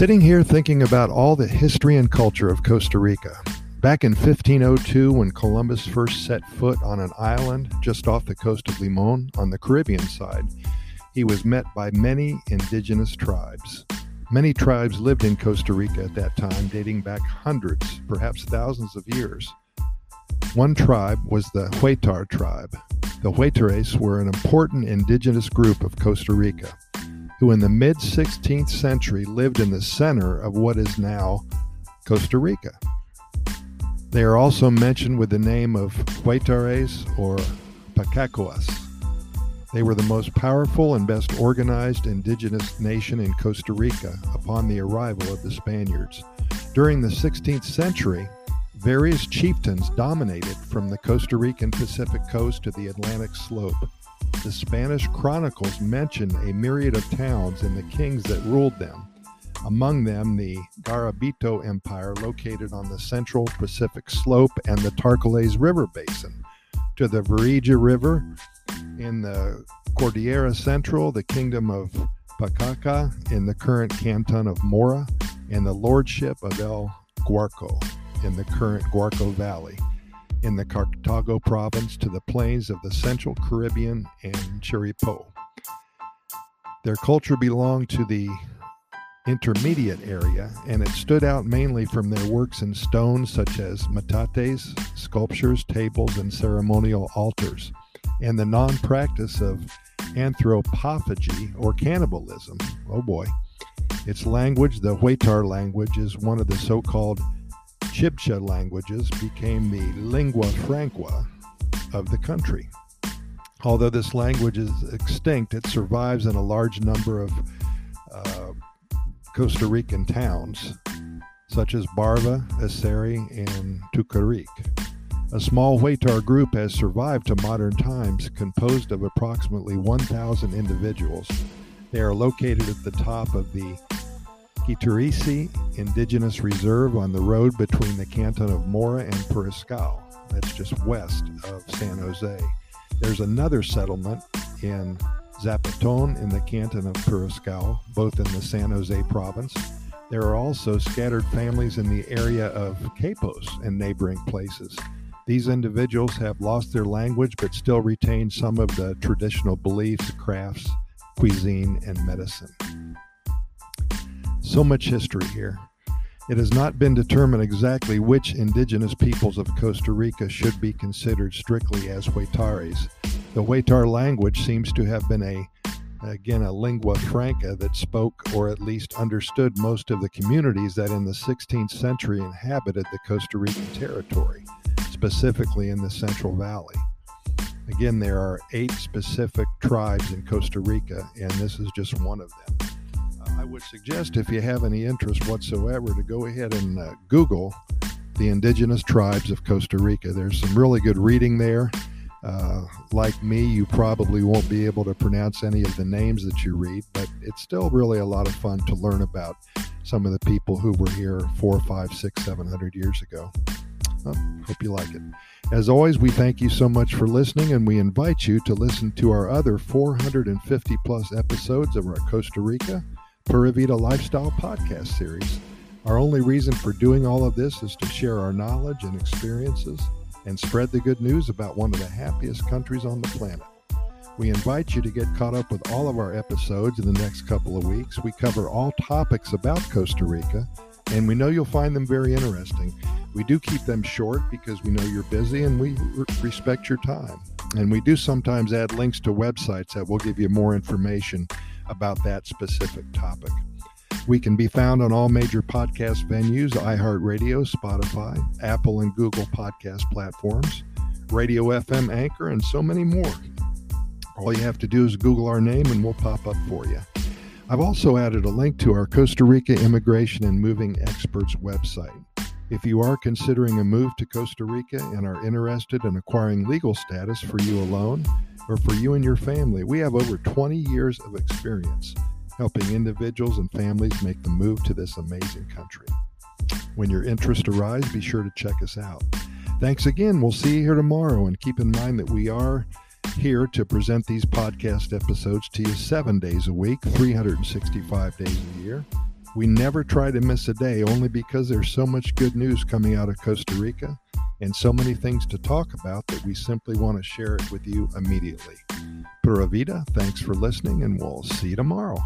Sitting 0.00 0.22
here 0.22 0.42
thinking 0.42 0.82
about 0.82 1.10
all 1.10 1.36
the 1.36 1.46
history 1.46 1.98
and 1.98 2.10
culture 2.10 2.48
of 2.48 2.62
Costa 2.62 2.98
Rica. 2.98 3.36
Back 3.82 4.02
in 4.02 4.12
1502, 4.12 5.12
when 5.12 5.30
Columbus 5.30 5.86
first 5.86 6.24
set 6.24 6.42
foot 6.52 6.78
on 6.82 7.00
an 7.00 7.10
island 7.18 7.70
just 7.82 8.08
off 8.08 8.24
the 8.24 8.34
coast 8.34 8.66
of 8.70 8.80
Limon 8.80 9.28
on 9.36 9.50
the 9.50 9.58
Caribbean 9.58 10.00
side, 10.00 10.46
he 11.12 11.22
was 11.22 11.44
met 11.44 11.66
by 11.76 11.90
many 11.90 12.40
indigenous 12.50 13.14
tribes. 13.14 13.84
Many 14.30 14.54
tribes 14.54 14.98
lived 14.98 15.22
in 15.22 15.36
Costa 15.36 15.74
Rica 15.74 16.04
at 16.04 16.14
that 16.14 16.34
time, 16.34 16.68
dating 16.68 17.02
back 17.02 17.20
hundreds, 17.20 18.00
perhaps 18.08 18.44
thousands 18.44 18.96
of 18.96 19.04
years. 19.06 19.52
One 20.54 20.74
tribe 20.74 21.18
was 21.26 21.44
the 21.52 21.68
Huetar 21.72 22.26
tribe. 22.26 22.74
The 23.22 23.30
Huetares 23.30 23.98
were 23.98 24.22
an 24.22 24.28
important 24.28 24.88
indigenous 24.88 25.50
group 25.50 25.84
of 25.84 25.94
Costa 25.96 26.32
Rica 26.32 26.72
who 27.40 27.50
in 27.52 27.58
the 27.58 27.68
mid 27.68 27.96
16th 27.96 28.68
century 28.68 29.24
lived 29.24 29.60
in 29.60 29.70
the 29.70 29.80
center 29.80 30.38
of 30.38 30.58
what 30.58 30.76
is 30.76 30.98
now 30.98 31.40
Costa 32.06 32.36
Rica. 32.36 32.70
They 34.10 34.22
are 34.22 34.36
also 34.36 34.70
mentioned 34.70 35.18
with 35.18 35.30
the 35.30 35.38
name 35.38 35.74
of 35.74 35.94
Huetares 36.22 37.08
or 37.18 37.38
Pacacuas. 37.94 38.68
They 39.72 39.82
were 39.82 39.94
the 39.94 40.02
most 40.02 40.34
powerful 40.34 40.96
and 40.96 41.06
best 41.06 41.40
organized 41.40 42.06
indigenous 42.06 42.78
nation 42.78 43.20
in 43.20 43.32
Costa 43.34 43.72
Rica 43.72 44.18
upon 44.34 44.68
the 44.68 44.80
arrival 44.80 45.32
of 45.32 45.42
the 45.42 45.50
Spaniards. 45.50 46.22
During 46.74 47.00
the 47.00 47.08
16th 47.08 47.64
century, 47.64 48.28
various 48.76 49.26
chieftains 49.26 49.88
dominated 49.90 50.56
from 50.56 50.88
the 50.88 50.98
Costa 50.98 51.38
Rican 51.38 51.70
Pacific 51.70 52.20
coast 52.28 52.64
to 52.64 52.70
the 52.72 52.88
Atlantic 52.88 53.34
slope 53.34 53.76
the 54.42 54.52
Spanish 54.52 55.06
chronicles 55.08 55.80
mention 55.80 56.30
a 56.48 56.52
myriad 56.54 56.96
of 56.96 57.04
towns 57.10 57.62
and 57.62 57.76
the 57.76 57.96
kings 57.96 58.22
that 58.22 58.40
ruled 58.44 58.78
them, 58.78 59.06
among 59.66 60.04
them 60.04 60.36
the 60.36 60.56
Garabito 60.82 61.66
Empire 61.66 62.14
located 62.16 62.72
on 62.72 62.88
the 62.88 62.98
central 62.98 63.44
Pacific 63.44 64.08
slope 64.08 64.52
and 64.66 64.78
the 64.78 64.90
Tarcoles 64.92 65.56
River 65.60 65.86
basin, 65.86 66.42
to 66.96 67.06
the 67.06 67.20
Virilla 67.20 67.76
River 67.80 68.24
in 68.98 69.20
the 69.20 69.62
Cordillera 69.98 70.54
Central, 70.54 71.12
the 71.12 71.22
kingdom 71.22 71.70
of 71.70 71.90
Pacaca 72.40 73.12
in 73.30 73.44
the 73.44 73.54
current 73.54 73.92
canton 73.98 74.46
of 74.46 74.62
Mora, 74.64 75.06
and 75.50 75.66
the 75.66 75.72
lordship 75.72 76.42
of 76.42 76.58
El 76.58 76.94
Guarco 77.20 77.78
in 78.24 78.34
the 78.36 78.44
current 78.44 78.84
Guarco 78.84 79.32
Valley 79.32 79.76
in 80.42 80.56
the 80.56 80.64
Cartago 80.64 81.40
province 81.42 81.96
to 81.98 82.08
the 82.08 82.20
plains 82.22 82.70
of 82.70 82.80
the 82.82 82.90
Central 82.90 83.34
Caribbean 83.34 84.06
and 84.22 84.34
Chirripó. 84.60 85.26
Their 86.84 86.96
culture 86.96 87.36
belonged 87.36 87.88
to 87.90 88.04
the 88.06 88.28
intermediate 89.26 90.06
area, 90.06 90.50
and 90.66 90.82
it 90.82 90.88
stood 90.88 91.24
out 91.24 91.44
mainly 91.44 91.84
from 91.84 92.10
their 92.10 92.30
works 92.30 92.62
in 92.62 92.74
stone, 92.74 93.26
such 93.26 93.60
as 93.60 93.82
metates, 93.88 94.78
sculptures, 94.98 95.64
tables, 95.64 96.16
and 96.16 96.32
ceremonial 96.32 97.10
altars, 97.14 97.72
and 98.22 98.38
the 98.38 98.46
non 98.46 98.76
practice 98.78 99.40
of 99.40 99.60
anthropophagy 100.14 101.52
or 101.58 101.72
cannibalism. 101.74 102.58
Oh 102.90 103.02
boy. 103.02 103.26
Its 104.06 104.24
language, 104.24 104.80
the 104.80 104.96
Huetar 104.96 105.46
language, 105.46 105.98
is 105.98 106.16
one 106.16 106.40
of 106.40 106.46
the 106.46 106.56
so 106.56 106.80
called 106.80 107.20
Chibcha 107.92 108.40
languages 108.48 109.10
became 109.20 109.70
the 109.70 109.92
lingua 110.00 110.46
franca 110.46 111.26
of 111.92 112.10
the 112.10 112.18
country. 112.18 112.68
Although 113.62 113.90
this 113.90 114.14
language 114.14 114.56
is 114.56 114.70
extinct, 114.92 115.54
it 115.54 115.66
survives 115.66 116.26
in 116.26 116.34
a 116.34 116.42
large 116.42 116.80
number 116.80 117.20
of 117.20 117.32
uh, 118.12 118.52
Costa 119.36 119.66
Rican 119.66 120.06
towns, 120.06 120.74
such 121.48 121.74
as 121.74 121.84
Barva, 121.96 122.48
Aserrí, 122.60 123.18
and 123.36 123.80
Tucurrique. 123.94 124.46
A 125.32 125.40
small 125.40 125.78
Huetar 125.78 126.24
group 126.24 126.54
has 126.54 126.72
survived 126.72 127.26
to 127.26 127.36
modern 127.42 127.72
times, 127.72 128.28
composed 128.30 128.92
of 128.92 129.02
approximately 129.02 129.76
1,000 129.76 130.54
individuals. 130.54 131.28
They 131.92 132.00
are 132.00 132.14
located 132.14 132.68
at 132.68 132.82
the 132.82 132.90
top 132.90 133.34
of 133.34 133.52
the 133.52 133.76
Quitirrisí 134.70 135.50
Indigenous 135.78 136.42
Reserve 136.42 136.96
on 136.96 137.12
the 137.12 137.20
road 137.20 137.58
between 137.58 137.96
the 137.96 138.06
canton 138.06 138.52
of 138.52 138.68
Mora 138.68 139.02
and 139.02 139.28
Puriscal. 139.28 140.00
That's 140.30 140.52
just 140.54 140.86
west 140.86 141.24
of 141.48 141.68
San 141.74 141.98
Jose. 141.98 142.38
There's 143.00 143.18
another 143.18 143.64
settlement 143.64 144.22
in 144.62 144.96
Zapaton 145.42 146.16
in 146.22 146.28
the 146.28 146.40
canton 146.42 146.86
of 146.86 146.94
Puriscal, 147.04 147.80
both 147.96 148.20
in 148.20 148.26
the 148.26 148.40
San 148.40 148.70
Jose 148.70 149.02
province. 149.08 149.52
There 150.08 150.22
are 150.22 150.36
also 150.36 150.78
scattered 150.78 151.24
families 151.26 151.78
in 151.78 151.88
the 151.88 152.08
area 152.08 152.46
of 152.48 152.78
Capos 152.96 153.48
and 153.66 153.76
neighboring 153.76 154.18
places. 154.28 154.78
These 155.26 155.48
individuals 155.48 156.16
have 156.18 156.40
lost 156.40 156.72
their 156.72 156.84
language 156.84 157.34
but 157.38 157.54
still 157.54 157.80
retain 157.80 158.30
some 158.30 158.58
of 158.58 158.68
the 158.76 158.94
traditional 159.00 159.56
beliefs, 159.56 160.12
crafts, 160.12 160.70
cuisine, 161.18 161.80
and 161.84 162.06
medicine. 162.06 162.54
So 164.50 164.64
much 164.64 164.86
history 164.86 165.24
here. 165.26 165.56
It 166.28 166.36
has 166.36 166.52
not 166.52 166.76
been 166.76 166.92
determined 166.92 167.40
exactly 167.40 168.00
which 168.00 168.34
indigenous 168.34 168.96
peoples 168.96 169.38
of 169.38 169.46
Costa 169.54 169.92
Rica 169.92 170.28
should 170.28 170.60
be 170.60 170.72
considered 170.72 171.32
strictly 171.32 171.88
as 171.88 172.08
Huetares. 172.08 172.88
The 173.34 173.44
Huetar 173.44 173.88
language 173.88 174.44
seems 174.44 174.72
to 174.72 174.84
have 174.86 175.08
been 175.08 175.22
a 175.22 175.48
again 176.02 176.42
a 176.42 176.50
lingua 176.50 176.96
franca 176.96 177.54
that 177.54 177.76
spoke 177.76 178.20
or 178.34 178.48
at 178.48 178.58
least 178.58 178.94
understood 178.94 179.56
most 179.56 179.92
of 179.92 180.00
the 180.00 180.08
communities 180.08 180.74
that 180.74 180.90
in 180.90 181.04
the 181.04 181.12
16th 181.12 181.70
century 181.70 182.18
inhabited 182.18 182.86
the 182.90 182.98
Costa 183.06 183.38
Rican 183.38 183.66
territory, 183.74 184.44
specifically 184.90 185.70
in 185.70 185.80
the 185.80 185.90
Central 185.90 186.34
Valley. 186.34 186.74
Again, 187.68 188.00
there 188.00 188.18
are 188.18 188.40
eight 188.52 188.72
specific 188.72 189.46
tribes 189.60 190.10
in 190.10 190.26
Costa 190.26 190.58
Rica, 190.58 191.08
and 191.14 191.30
this 191.32 191.60
is 191.60 191.70
just 191.76 192.00
one 192.00 192.20
of 192.20 192.30
them. 192.30 192.59
I 193.40 193.44
would 193.44 193.62
suggest, 193.62 194.18
if 194.18 194.28
you 194.28 194.42
have 194.42 194.64
any 194.64 194.84
interest 194.84 195.26
whatsoever, 195.26 195.94
to 195.94 196.02
go 196.02 196.26
ahead 196.26 196.52
and 196.52 196.78
uh, 196.78 196.92
Google 197.08 197.54
the 198.18 198.28
indigenous 198.28 198.82
tribes 198.82 199.30
of 199.30 199.42
Costa 199.44 199.78
Rica. 199.78 200.12
There's 200.12 200.38
some 200.38 200.54
really 200.54 200.78
good 200.78 200.98
reading 200.98 201.38
there. 201.38 201.70
Uh, 202.22 202.66
like 202.92 203.20
me, 203.22 203.42
you 203.42 203.64
probably 203.64 204.22
won't 204.22 204.46
be 204.50 204.66
able 204.66 204.84
to 204.84 204.92
pronounce 204.92 205.42
any 205.42 205.62
of 205.62 205.74
the 205.76 205.86
names 205.86 206.22
that 206.26 206.44
you 206.44 206.54
read, 206.54 206.84
but 206.92 207.08
it's 207.22 207.40
still 207.40 207.70
really 207.70 207.98
a 207.98 208.04
lot 208.04 208.28
of 208.28 208.34
fun 208.34 208.58
to 208.66 208.74
learn 208.74 209.00
about 209.00 209.36
some 209.84 210.04
of 210.04 210.12
the 210.12 210.18
people 210.26 210.58
who 210.58 210.72
were 210.72 210.90
here 210.90 211.20
four, 211.36 211.60
five, 211.60 211.90
six, 211.94 212.22
seven 212.22 212.46
hundred 212.46 212.74
years 212.74 213.00
ago. 213.00 213.32
Hope 214.04 214.62
you 214.62 214.70
like 214.70 214.94
it. 214.94 215.00
As 215.50 215.70
always, 215.70 215.98
we 215.98 216.10
thank 216.10 216.42
you 216.42 216.50
so 216.50 216.68
much 216.68 216.94
for 216.94 217.06
listening, 217.06 217.54
and 217.54 217.66
we 217.66 217.78
invite 217.78 218.26
you 218.26 218.38
to 218.44 218.52
listen 218.52 218.92
to 218.92 219.10
our 219.10 219.30
other 219.30 219.56
450 219.56 220.76
plus 220.84 221.16
episodes 221.16 221.74
of 221.74 221.86
our 221.86 221.96
Costa 222.10 222.42
Rica 222.42 222.84
Pura 223.30 223.52
Vida 223.52 223.76
Lifestyle 223.76 224.32
podcast 224.32 224.88
series. 224.88 225.38
Our 225.84 225.98
only 225.98 226.20
reason 226.20 226.52
for 226.52 226.72
doing 226.72 227.06
all 227.06 227.24
of 227.24 227.36
this 227.36 227.62
is 227.62 227.76
to 227.76 227.86
share 227.86 228.18
our 228.18 228.32
knowledge 228.32 228.82
and 228.82 229.00
experiences 229.00 229.80
and 230.26 230.36
spread 230.36 230.72
the 230.72 230.80
good 230.80 231.00
news 231.00 231.28
about 231.28 231.56
one 231.56 231.72
of 231.72 231.78
the 231.78 231.86
happiest 231.86 232.44
countries 232.50 232.84
on 232.84 233.00
the 233.00 233.08
planet. 233.10 233.46
We 234.18 234.30
invite 234.30 234.74
you 234.74 234.82
to 234.82 234.90
get 234.90 235.06
caught 235.16 235.36
up 235.36 235.52
with 235.52 235.70
all 235.70 235.88
of 235.88 235.96
our 235.96 236.12
episodes 236.12 236.80
in 236.80 236.92
the 236.92 237.00
next 237.00 237.22
couple 237.28 237.56
of 237.56 237.62
weeks. 237.62 238.02
We 238.02 238.10
cover 238.10 238.48
all 238.48 238.72
topics 238.82 239.32
about 239.32 239.62
Costa 239.70 240.04
Rica, 240.04 240.48
and 240.90 241.06
we 241.06 241.14
know 241.14 241.28
you'll 241.28 241.44
find 241.44 241.74
them 241.74 241.86
very 241.86 242.12
interesting. 242.12 242.74
We 243.14 243.22
do 243.22 243.38
keep 243.38 243.64
them 243.64 243.84
short 243.84 244.28
because 244.28 244.60
we 244.64 244.72
know 244.72 244.82
you're 244.82 245.04
busy 245.04 245.44
and 245.44 245.60
we 245.60 245.76
re- 245.94 246.04
respect 246.20 246.68
your 246.68 246.78
time. 246.78 247.20
And 247.56 247.70
we 247.70 247.80
do 247.80 247.94
sometimes 247.94 248.52
add 248.52 248.72
links 248.72 248.98
to 249.00 249.14
websites 249.14 249.74
that 249.74 249.88
will 249.88 249.98
give 249.98 250.18
you 250.18 250.28
more 250.28 250.56
information 250.56 251.28
about 251.70 252.02
that 252.04 252.26
specific 252.26 252.84
topic. 252.92 253.30
We 254.06 254.18
can 254.18 254.36
be 254.36 254.48
found 254.48 254.82
on 254.82 254.92
all 254.92 255.08
major 255.08 255.42
podcast 255.42 256.08
venues 256.08 256.50
iHeartRadio, 256.50 257.48
Spotify, 257.48 258.22
Apple 258.42 258.80
and 258.80 258.94
Google 258.94 259.24
podcast 259.26 259.82
platforms, 259.92 260.64
Radio 261.10 261.44
FM 261.44 261.94
Anchor, 261.94 262.30
and 262.30 262.42
so 262.42 262.62
many 262.62 262.84
more. 262.84 263.12
All 264.16 264.32
you 264.32 264.42
have 264.42 264.58
to 264.58 264.66
do 264.66 264.84
is 264.84 264.96
Google 264.96 265.26
our 265.26 265.40
name 265.40 265.66
and 265.66 265.82
we'll 265.82 265.94
pop 265.94 266.26
up 266.26 266.36
for 266.48 266.66
you. 266.66 266.80
I've 267.48 267.60
also 267.60 267.96
added 267.96 268.24
a 268.24 268.28
link 268.28 268.58
to 268.60 268.72
our 268.72 268.86
Costa 268.86 269.24
Rica 269.24 269.54
Immigration 269.54 270.24
and 270.24 270.40
Moving 270.40 270.76
Experts 270.82 271.34
website. 271.36 272.04
If 272.50 272.64
you 272.64 272.80
are 272.80 272.96
considering 272.96 273.58
a 273.58 273.64
move 273.64 273.94
to 273.96 274.06
Costa 274.06 274.44
Rica 274.44 274.78
and 274.78 275.06
are 275.06 275.24
interested 275.24 275.84
in 275.84 275.96
acquiring 275.96 276.46
legal 276.48 276.74
status 276.74 277.20
for 277.20 277.40
you 277.42 277.60
alone, 277.60 278.04
or 278.50 278.56
for 278.56 278.74
you 278.74 278.94
and 278.94 279.04
your 279.04 279.16
family. 279.16 279.62
We 279.62 279.78
have 279.78 279.94
over 279.94 280.18
20 280.18 280.56
years 280.56 280.98
of 281.00 281.14
experience 281.14 281.94
helping 282.36 282.74
individuals 282.74 283.38
and 283.38 283.50
families 283.52 284.02
make 284.02 284.22
the 284.22 284.30
move 284.30 284.64
to 284.64 284.74
this 284.74 284.96
amazing 284.96 285.46
country. 285.54 285.86
When 286.74 286.90
your 286.90 287.04
interest 287.04 287.46
arise, 287.48 287.86
be 287.92 288.00
sure 288.00 288.22
to 288.22 288.32
check 288.34 288.54
us 288.62 288.76
out. 288.76 289.04
Thanks 289.60 289.86
again. 289.86 290.20
We'll 290.20 290.32
see 290.32 290.56
you 290.56 290.62
here 290.62 290.74
tomorrow. 290.74 291.26
And 291.26 291.38
keep 291.40 291.60
in 291.60 291.70
mind 291.70 291.98
that 292.00 292.10
we 292.10 292.28
are 292.28 292.66
here 293.16 293.46
to 293.48 293.64
present 293.64 294.06
these 294.06 294.24
podcast 294.24 294.94
episodes 294.94 295.48
to 295.50 295.62
you 295.62 295.74
seven 295.74 296.18
days 296.18 296.48
a 296.48 296.52
week, 296.52 296.80
365 296.80 298.16
days 298.16 298.38
a 298.56 298.60
year. 298.62 298.84
We 299.36 299.46
never 299.46 299.84
try 299.84 300.10
to 300.10 300.20
miss 300.20 300.48
a 300.48 300.54
day 300.54 300.82
only 300.82 301.08
because 301.08 301.48
there's 301.48 301.68
so 301.68 301.86
much 301.86 302.14
good 302.16 302.34
news 302.34 302.64
coming 302.64 302.96
out 302.96 303.08
of 303.08 303.20
Costa 303.20 303.54
Rica 303.54 303.98
and 304.40 304.54
so 304.54 304.72
many 304.72 304.94
things 304.94 305.26
to 305.26 305.38
talk 305.38 305.74
about 305.74 306.06
that 306.08 306.24
we 306.24 306.34
simply 306.34 306.76
want 306.76 306.96
to 306.96 307.02
share 307.02 307.36
it 307.36 307.50
with 307.50 307.66
you 307.66 307.88
immediately. 307.96 308.56
Pura 309.22 309.46
Vida, 309.46 309.84
thanks 309.90 310.20
for 310.20 310.34
listening, 310.34 310.82
and 310.82 311.00
we'll 311.00 311.22
see 311.22 311.48
you 311.48 311.56
tomorrow. 311.56 311.98